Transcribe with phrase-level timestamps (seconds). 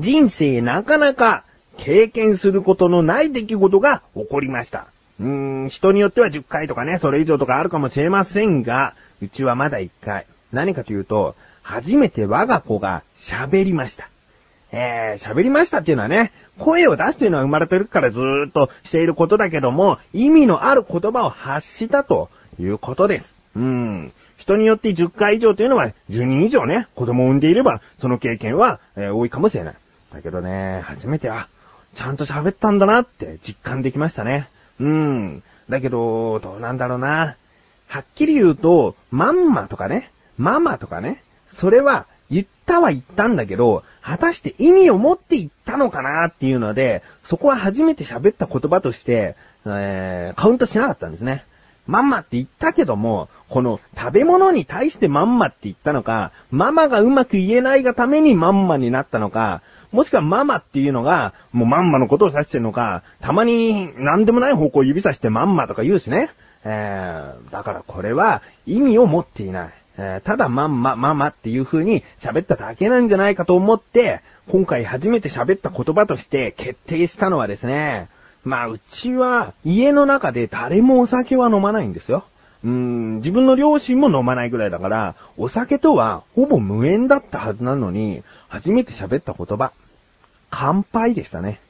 [0.00, 1.44] 人生なかなか
[1.76, 4.86] 経験することのない出来事が起こりました。
[5.20, 10.26] うーん、人によっては10回とかね、それ以上とかあるかもしれませんが、うちはまだ1回。
[10.52, 14.08] 何かというと、初めて我が子が喋りました。
[14.72, 23.36] えー、喋りましたっていうのはね、声を出すというのは生まれてるからずーっとしていることだけども、意味のある言葉を発したということです。
[23.54, 24.12] うん。
[24.38, 29.74] 人によって10回以上というのは10人以上ね、子供を産んでいれば、その経験は、えー、多いかもしれない。
[30.12, 31.48] だけどね、初めては、
[31.94, 34.48] ちゃんと喋ったんだなって実感できましたね。
[34.78, 35.42] うん。
[35.68, 37.36] だけど、どうなんだろうな。
[37.88, 49.34] はっきり言うと、まんまとかね、ママとかね、それは言ったは言ったんだけど、果たして意味を持って言ったのかなっていうので、そこは初めて喋った言葉として、
[49.66, 51.44] えー、カウントしなかったんですね。
[51.86, 66.30] まんまって言ったけども、この食べ物に対してまんまって言ったのか、ママがうまく言えないがためにまんまになったのか、もしくはママっていうのが、もうまんまのことを指してるのか、たまに何でもない方向を指さしてまんまとか言うしね。
[66.64, 69.70] えー、だからこれは意味を持っていない。
[69.98, 78.08] えー、ただまんま、ママっていう風に喋っただけなんじゃないかと思って、今回初めて喋った言葉として決定したのはですね、
[78.44, 82.24] まあうちは家の中で誰もお酒は飲まないんですよ。
[82.62, 89.72] うん、自分の両親も飲まないぐらいだから、お酒とはほぼ無縁だったはずなのに、初めて喋った言葉、
[90.50, 91.60] 乾杯でしたね。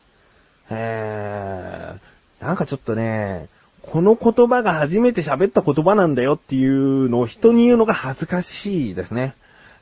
[0.70, 3.48] えー、なんかちょっとね、
[3.82, 9.34] この言葉が初めて喋った言葉なんだよっていうのを人に言うのが恥ずかしいですね。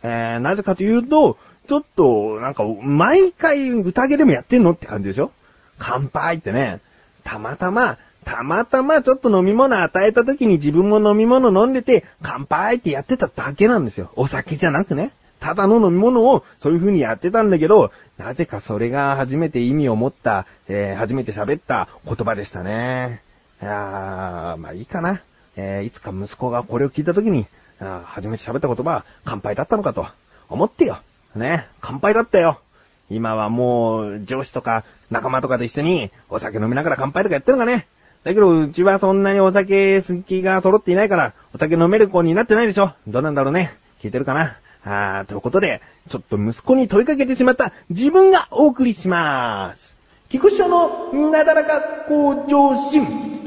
[0.02, 5.32] えー、なぜかというと、ちょっと、なんか、毎回宴でもやってんのって感じでしょ？
[5.78, 6.80] 乾杯ってね、
[7.24, 7.98] たまたま、
[8.28, 14.10] たまたまちょっと飲み物与えた時に自分も飲み物飲んでて、乾杯ってやってただけなんですよ。
[14.16, 15.12] お酒じゃなくね。
[15.40, 23.22] ただの飲み物をそういう風にやってたんだけど、なぜかそれが初めて意味を持った、えー、初めて喋った言葉でしたね。
[23.62, 25.22] いやー、まあいいかな。
[25.56, 27.46] えー、いつか息子がこれを聞いた時に、
[27.80, 30.06] あ初めて喋った言葉は乾杯だったのかと
[30.50, 30.98] 思ってよ。
[31.34, 32.60] ね、乾杯だったよ。
[33.08, 37.86] 今はもう上司とか仲間とかで一緒にお酒飲みながら乾杯とかやってるのかね。
[38.24, 42.92] だけど、うちはそんなにお酒好きが揃っていないから、お酒飲める子になってないでしょ。
[43.06, 43.74] どうなんだろうね。
[44.02, 49.96] 聞いてるかなあー、ということで、ちょっと息子に問いかけてしまった自分がお送りしまーす。
[50.28, 53.37] 菊師のなだらか向上心。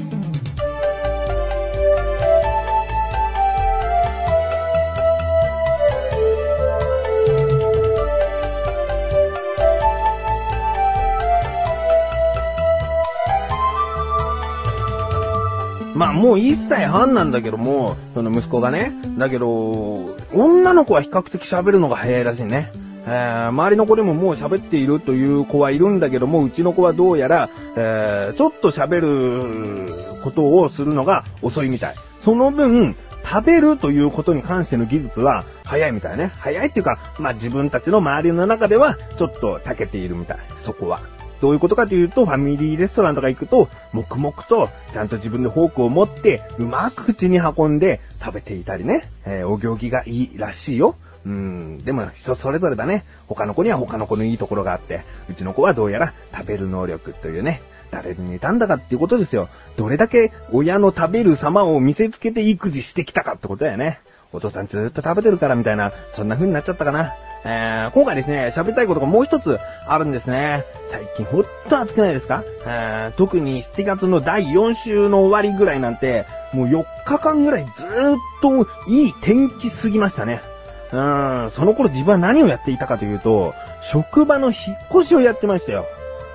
[16.02, 18.90] まあもう1歳半なんだけども、その息子がね。
[19.18, 22.72] だけど、女の子は比較的喋るのが早いらしいね。
[23.06, 29.92] えー、周りの子でももう喋っているという子はいるんだけども、うちの子はどうやら、えー、ちょっと喋る
[30.24, 31.94] ことをするのが遅いみたい。
[32.24, 36.32] その分、食べるということに関しての技術は早いみたいね。
[36.36, 40.38] 早いっていうか、まあ自分たちの周りの中ではちょっと長けているみたい。
[40.64, 41.00] そこは。
[41.42, 50.94] どういうことかというと、ファミリーレストランとか行くと、黙々と、ちゃんと自分でフォークを持って、うまく口に運んで食べていたりね、えー、お行儀がいいらしいよ。
[51.26, 53.04] うん、でも人それぞれだね。
[53.26, 57.60] 他の子には他の子のいいところがあって、うちの子はどうやら食べる能力というね、
[57.90, 59.48] 誰に似たんだかっていうことですよ。
[59.76, 63.98] どれだけ親の食べる様を見せつけて育児してきたかってことだよね。
[64.32, 67.14] お父さんずっと食べてるからみたいな、そんな風になっちゃったかな。
[67.44, 70.64] えー、今回ですね、喋りたいことがもう一つあるんですね。
[70.86, 80.40] 最近ほっと暑くないですか、えー、特に7月の第4週の終わりぐらいなんて、もう4日間ぐらいずーっといい天気すぎましたね。
[80.92, 85.86] うん、その頃自分は何をやっていたかというと、職場の引っ越しをやってましたよ。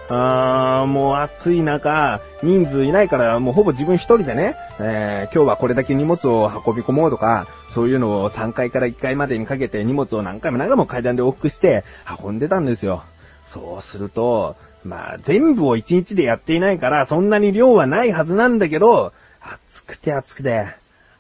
[0.09, 11.83] あー、もう暑い中、人数いないから、もうほぼ自分一人でね、えー、今日はこれだけ荷物を運び込もうとか、そういうのを3階から1階までにかけて荷物を何回も何回も階段で往復して
[12.23, 13.03] 運んでたんですよ。
[13.51, 14.55] そうすると、
[14.85, 19.11] まあ、全部を1日でやっていないから、そんなに量はないはずなんだけど、
[19.41, 20.67] 暑くて暑くて、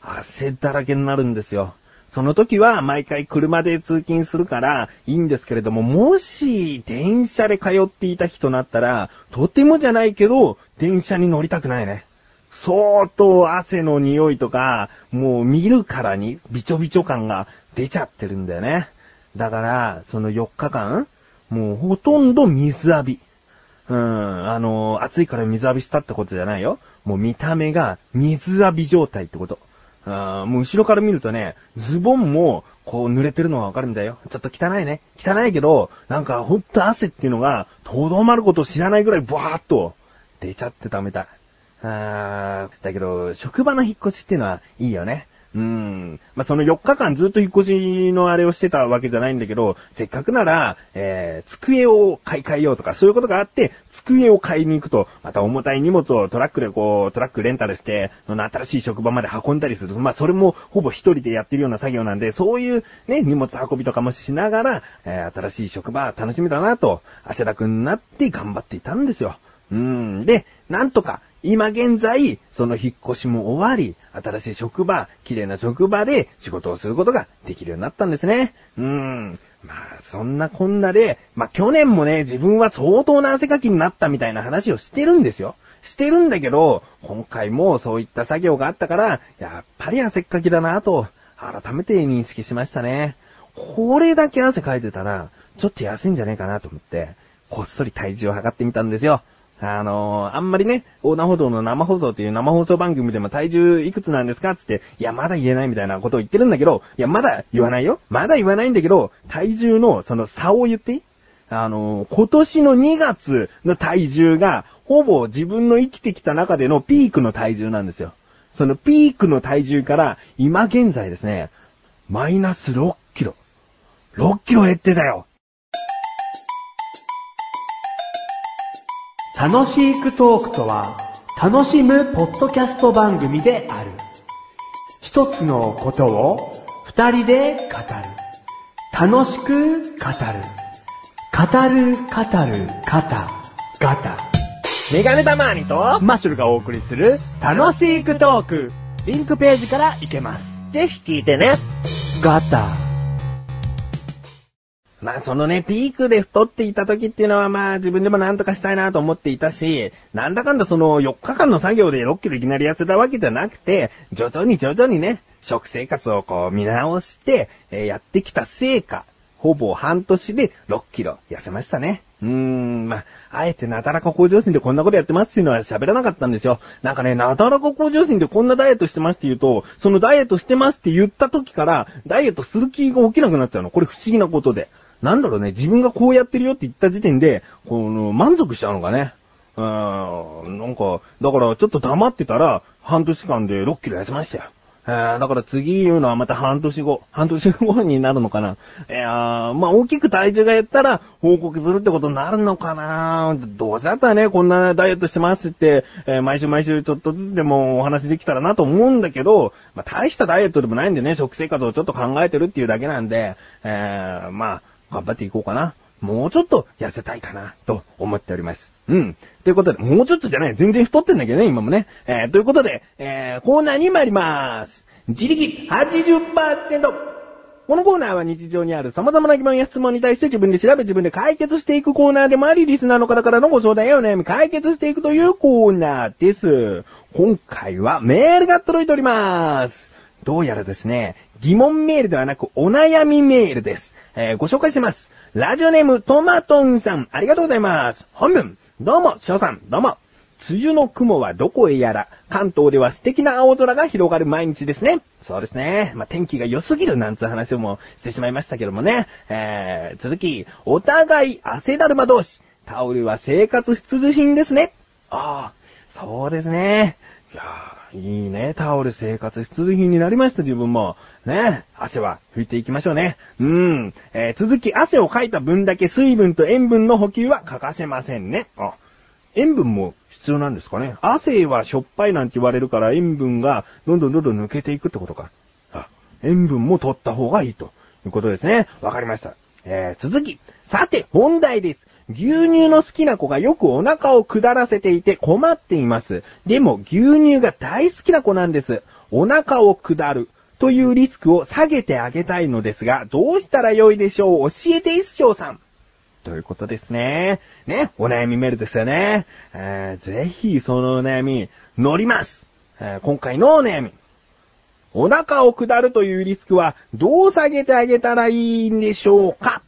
[0.01, 1.73] 汗だらけになるんですよ。
[2.11, 12.05] その時は毎回車で通勤するからいいんですけれども、もし電車で通っていた日となったら、とてもじゃないけど、電車に乗りたくないね。
[12.51, 18.89] 相当汗の匂いとか、もう見るからにびちょびちょ感が出ちゃってるんだよね。
[19.35, 21.07] だから、その4日間、
[21.49, 23.19] もうほとんど水浴び。
[23.89, 26.79] うん、あの、暑いから水浴びしたってことじゃないよ。
[27.05, 29.59] もう見た目が水浴び状態ってこと。
[30.07, 34.17] あもう後ろから見るとね、ズボンも、こう濡れてるのがわかるんだよ。
[34.29, 35.01] ちょっと汚いね。
[35.17, 39.93] 汚いけど、なんかほんと汗っていうのが、とどまることを知らないぐらいバーっと
[40.39, 41.27] 出ちゃってたみた。
[41.83, 45.27] あーだけど、職場の引っ越しっていうのはいいよね。
[45.55, 46.19] うん。
[46.35, 59.95] まあ、その4日間ずっと引っ越しのあれをしてたわけじゃないんだけど、せっかくなら、えー、机を買い替えようとか、そういうことがあって、机を買いに行くと、また重たい荷物をトラックでこう、トラックレンタルして、その新しい職場まで運んだりする。
[59.95, 69.37] まあ、それもほぼ一人でやってるような作業なんで、そういうね、荷物運びとかもしながら、えー、新しい職場楽しみだなと、汗だくになって頑張っていたんですよ。
[69.71, 70.25] うん。
[70.25, 78.53] で、なんとか、今現在、その引っ越しも終わり、新しい職場、綺麗な職場で仕事をすることができるようになったんですね。
[78.77, 79.39] うーん。
[79.63, 85.55] まあ、そんなこんなで、まあ去年もね、自分は相当な汗かきになったみたいな話をしてるんですよ。
[85.81, 93.15] してるんだけど、今回もそういった作業があったから、やっぱり汗っかきだなと、改めて認識しましたね。
[93.55, 97.09] これだけ汗かいてたら、ちょっと安いんじゃねえかなと思って、
[97.49, 99.21] こっそり体重を測ってみたんですよ。
[99.59, 104.55] あのー、あんまりね、横断歩道の生放送っていう生放送番組でも体重いくつなんですか？
[104.55, 107.99] つって、いや、まだ言えないみたいなことを言ってるんだけど、いや、まだ言わないよ。
[108.09, 111.01] まだ言わないんだけど、体重のその差を言っていい？
[111.49, 118.13] あのー、今年の2月の体重が、ほぼ自分の生きてきた中でのピークの体重なんですよ。
[118.53, 121.49] そのピークの体重から、今現在ですね、
[122.09, 123.35] マイナス6キロ。
[124.15, 125.26] 6キロ減ってたよ。
[129.39, 130.97] 楽しいクトークとは、
[131.39, 133.91] 楽しむポッドキャスト番組である。
[134.99, 139.11] 一つのことを二人で語る。
[139.11, 140.41] 楽しく語る。
[141.37, 143.29] 語る、語る、方、
[143.79, 144.17] ガタ。
[144.91, 148.71] メガネたまーにと、マッシュルがお送りする楽しいクトーク。
[149.05, 150.45] リンクページから行けます。
[150.71, 151.51] ぜひ聞いてね。
[152.23, 152.86] ガタ。
[155.01, 169.05] まあそのね、ピークで太っていた時っていうのはまあ自分でもなんとかしたいなと思っていたし、なんだかんだその4日間の作業で6キロいきなり痩せたわけじゃなくて、徐々に徐々にね、食生活をこう見直して、えー、やってきた成果、
[169.37, 172.01] ほぼ半年で6キロ痩せましたね。
[172.23, 176.59] うーん、まあ、あえてなだらか向上心でこんなことやってますっていうのは喋らなかったんですよ。
[176.81, 183.69] なんかね、なだらか向上心でこんなダイエットしてますって言うと、そのダイエットしてますって言った時から、ダイエットする気が起きなくなっちゃうの。
[183.69, 184.69] これ不思議なことで。
[185.01, 189.13] なんだろうね、自分がこうやってるよって言った時点で、この、満足しちゃうのかね。
[189.55, 194.43] うん、なんか、だからちょっと黙ってたら、半年間で6キロ痩せましたよ。
[194.89, 198.55] えー、だから次言うのはまた半年後、半年後になるのかな。
[198.89, 213.35] いやー、まあ大きく体重が減ったら報告するってことになるのかなどうせだったらね、こんなダイエットしてますって、えー、毎週毎週ちょっとずつでもお話できたらなと思うんだけど、まあ大したダイエットでもないんでね、食生活をちょっと考えてるっていうだけなんで、
[213.65, 214.61] えー、まあ、
[214.91, 215.73] 頑張っていこうかな。
[216.01, 218.71] もうちょっと痩せたいかな、と思っております。
[218.87, 219.15] うん。
[219.43, 220.55] ということで、もうちょっとじゃない。
[220.55, 221.87] 全然太ってんだけどね、今もね。
[222.05, 224.85] えー、ということで、えー、コーナーに参りまーす。
[225.07, 227.17] 自力80%。
[227.67, 236.85] このコーナーは日常にある様々な疑問や質問に対して自分で調べ自分で解決していくコーナーでもあり、リスナーの方からのご相談やお悩み解決していくというコーナーです。
[237.13, 239.91] 今回はメールが届いております。
[240.23, 243.93] どうやらですね、疑問メールではなくお悩みメールです。
[244.15, 245.11] えー、ご紹介します。
[245.33, 248.05] ラジオネームトマトンさん、ありがとうございます。
[248.13, 249.97] 本文、どうも、翔さん、どうも。
[250.49, 255.01] 梅雨の雲はどこへやら、関東では素敵な青空が広がる毎日ですね。
[255.21, 255.91] そうですね。
[255.95, 259.07] まあ、天気が良すぎるなんつう話をもしてしまいましたけどもね。
[259.29, 262.41] えー、続き、お互い汗だるま同士。
[262.65, 264.73] タオルは生活必需品ですね。
[265.11, 266.97] ああ、そうですね。
[267.33, 268.53] いや、いいね。
[268.53, 270.97] タオル生活必需品になりました、自分も。
[271.25, 273.17] ね、汗は拭いていきましょうね。
[273.39, 273.93] うん。
[274.13, 278.47] えー、続き、汗をかいた分だけ水分と塩分の補給は欠かせませんね。
[278.57, 278.73] あ、
[279.35, 280.95] 塩分も必要なんですかね。
[281.01, 285.29] 汗はしょっぱいなんて言われるから塩分がどんどんどんどん抜けていくってことか。
[285.71, 285.87] あ、
[286.23, 287.71] 塩分も取った方がいいと
[288.05, 288.67] いうことですね。
[288.81, 289.35] わかりました。
[289.63, 290.39] えー、続き。
[290.65, 291.85] さて、本題です。
[292.09, 296.23] 牛乳の好きな子がよくお腹を下らせていて困っています。
[296.45, 298.81] でも牛乳が大好きな子なんです。
[299.11, 300.29] お腹を下る。
[300.59, 304.49] というリスクを下げてあげたいのですが、どうしたらよいでしょう？
[304.49, 305.59] 教えて一生さん。
[306.23, 307.39] ということですね。
[307.67, 309.27] ね、お悩みメールですよね。
[309.53, 312.47] ぜひそのお悩み乗ります。
[313.03, 313.91] 今回のお悩み。
[314.93, 319.61] お腹を下るというリスクはどう下げてあげたらいいんでしょうか？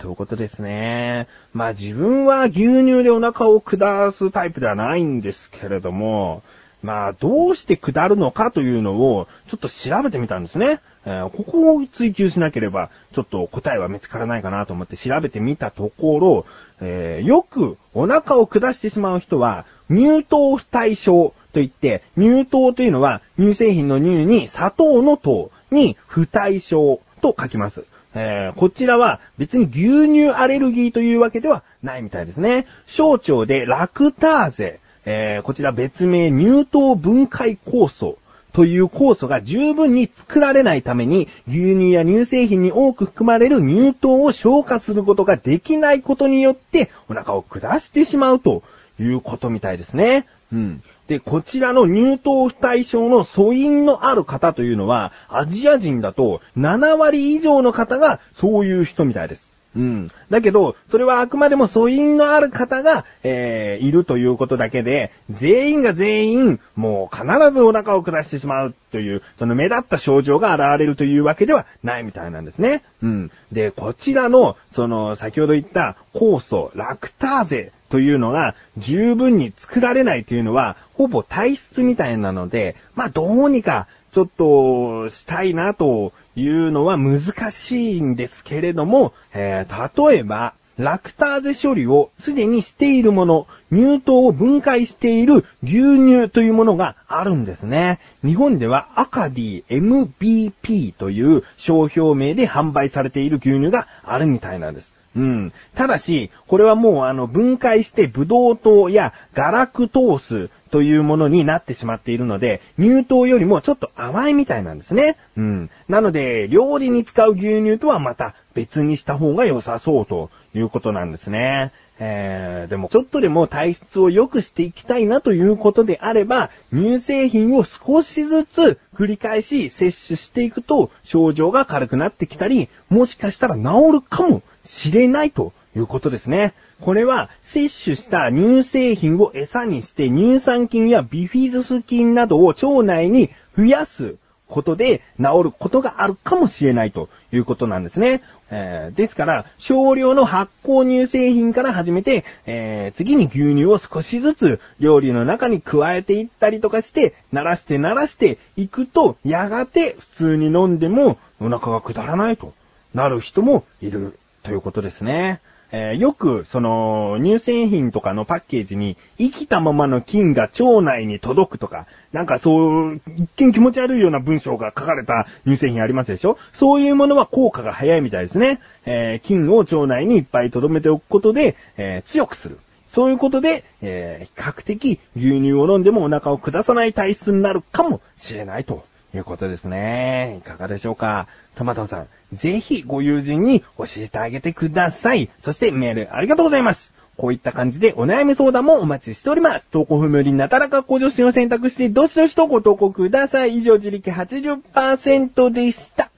[0.00, 1.28] ということですね。
[1.52, 6.42] まあ自分は牛乳でお腹を下すタイプではないんですけれども、
[6.82, 10.80] まあ、どうして下るのかというのを、ちょっと調べてみたんですね。
[11.04, 16.46] えーここを追求しなければ、ちょっと答えは見つからないかなと思って調べてみたところ、
[16.80, 27.84] えーよくお腹を下してしまう人は、乳糖不対症といって、乳糖というのは乳製品の乳に砂糖の糖に不対症と書きます。
[28.14, 32.66] えーこちらは別に牛乳アレルギーというわけではないみたいですね。
[32.86, 38.18] 小腸でラクターゼ、えーこちら別名乳糖分解酵素
[38.52, 48.62] という酵素が十分に作られないために牛乳や乳製品に多く含まれる乳糖を消化することができないことによってお腹を下してしまうと
[49.02, 50.26] いうことみたいですね。
[50.52, 50.82] うん。
[51.08, 59.50] で、こちらの乳糖不対症の素因のある方というのは、アジア人だと7割以上の方がそういう人みたいです。
[59.76, 60.10] うん。
[60.30, 72.82] だけど、それはあくまでも素因のある方が、えー、いるということだけで、全員が全員、もう必ずお腹を下してしまうという、その目立った症状が現れるというわけではないみたいなんですね。
[73.02, 73.30] うん。
[73.52, 98.00] で、こちらの、その、先ほど言った酵素、ラクターゼというのが十分に作られないというのは、ほぼ体質みたいなので、まあどうにかちょっとしたいなというのは難しいんですけれども、えー例えば、ラクターゼ処理をすでにしているもの、乳糖を分解している牛乳というものがあるんですね。
[98.24, 104.94] 日本ではアカディ MBP という商標名で販売されている牛乳があるみたいなんです。
[105.16, 105.52] うん。
[105.74, 115.16] ただし、これはもうあの分解してブドウ糖やガラクトースというものになってしまっているので、乳糖よりもちょっと甘いみたいなんですね。
[115.36, 115.70] うん。
[115.88, 121.72] なので、料理に使う牛乳とはまた別にした方が良さそうということなんですね。
[122.02, 133.62] えー、でもちょっとでも体質を良くしていきたいなということであれば、乳製品を少しずつ繰り返し摂取していくと症状が軽くなってきたり、もしかしたら治
[133.92, 136.52] るかもしれないということですね。
[136.80, 144.16] これは摂取した乳製品を餌にして乳酸菌やビフィズス菌などを腸内に増やす
[144.50, 148.22] ことで治ることがあるかもしれないということなんですね。
[148.50, 162.52] えーですから、少量の発酵乳製品から始めて、えー次に牛乳を少しずつ料理の中に加えていったりとかして、慣らして慣らしていくと、やがて普通に飲んでもお腹が下らないと
[162.92, 165.40] なる人もいるということですね。
[165.72, 176.38] えーよく、その、乳製品とかのパッケージに、生きたままの菌が腸内に届くとか、なんかそう、一見気持ち悪いような文章が書かれた乳製品ありますでしょ？
[176.52, 178.58] そういうものは効果が早いみたいですね。
[178.84, 182.58] えー菌を腸内にいっぱい留めておくことで、えー強くする。
[182.88, 188.82] そういうことで、え比較的牛乳を飲んでもお腹を下さない体質になるかもしれないと
[189.14, 190.40] いうことですね。
[190.40, 191.26] いかがでしょうか？
[191.54, 195.30] トマトさん、ぜひご友人に教えてあげてください。
[195.40, 196.94] そしてメールありがとうございます。
[197.16, 199.66] こういった感じでお悩み相談もお待ちしております。
[199.70, 203.58] 投稿不明になたらか向上心を選択してどしどしとご投稿ください。
[203.58, 206.10] 以上、自力80%でした。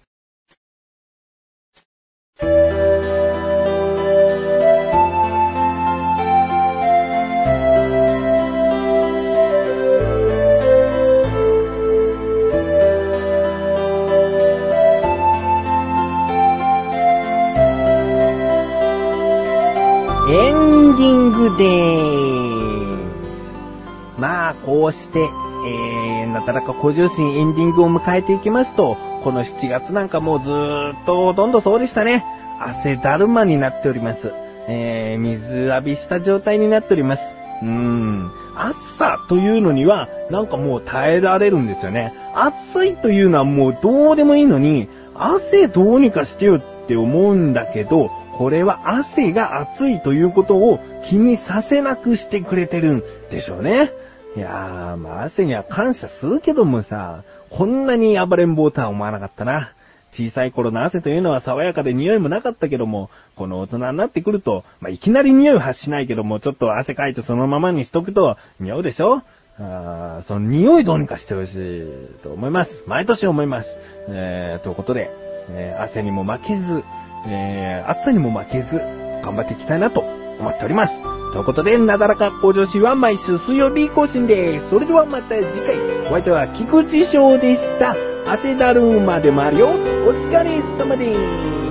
[21.50, 22.98] ンディングでー
[24.16, 24.20] す。
[24.20, 32.24] まあ、こうして、えー、なだらか向上心エンディングを迎えていきますと、この7月なんかもうずーっとほとんどそうでしたね。
[32.60, 34.32] 汗だるまになっております。
[34.68, 37.34] えー、水浴びした状態になっております。
[37.62, 38.30] うーん。
[38.54, 42.14] 暑さというのには、なんかもう耐えられるんですよね。
[42.34, 53.92] 暑いというのはもうどうでもいいのに、汗どうにかしてよって思うんだけど、これは汗が熱いということを気にさせなくしてくれてるんでしょうね。
[54.36, 59.72] いやー、まあ汗には感謝するけどもさ、こんなに暴れん坊とは思わなかったな。
[60.12, 69.22] 小さい頃の汗というのは爽やかで匂いもなかったけども、この大人になってくると、まあ、いきなり匂い発しないけども、ちょっと汗かいてそのままにしとくと、匂うでしょ？
[69.58, 71.86] あーその匂いどうにかしてほしい
[72.22, 72.84] と思います。
[72.86, 73.78] 毎年思います。
[74.08, 75.10] えー、ということで、
[75.50, 76.82] えー汗にも負けず、
[77.26, 78.78] えー、暑さにも負けず、
[79.22, 80.04] 頑張っていきたいなと
[80.42, 81.02] 思っております。
[81.32, 84.68] ということで、なだらか向上心は毎週水曜日更新です。
[84.70, 87.96] それではまた次回、お相手は菊池翔でした。
[88.26, 89.68] 汗だるまでもあるよ。
[89.68, 89.72] お
[90.12, 91.61] 疲れ様です。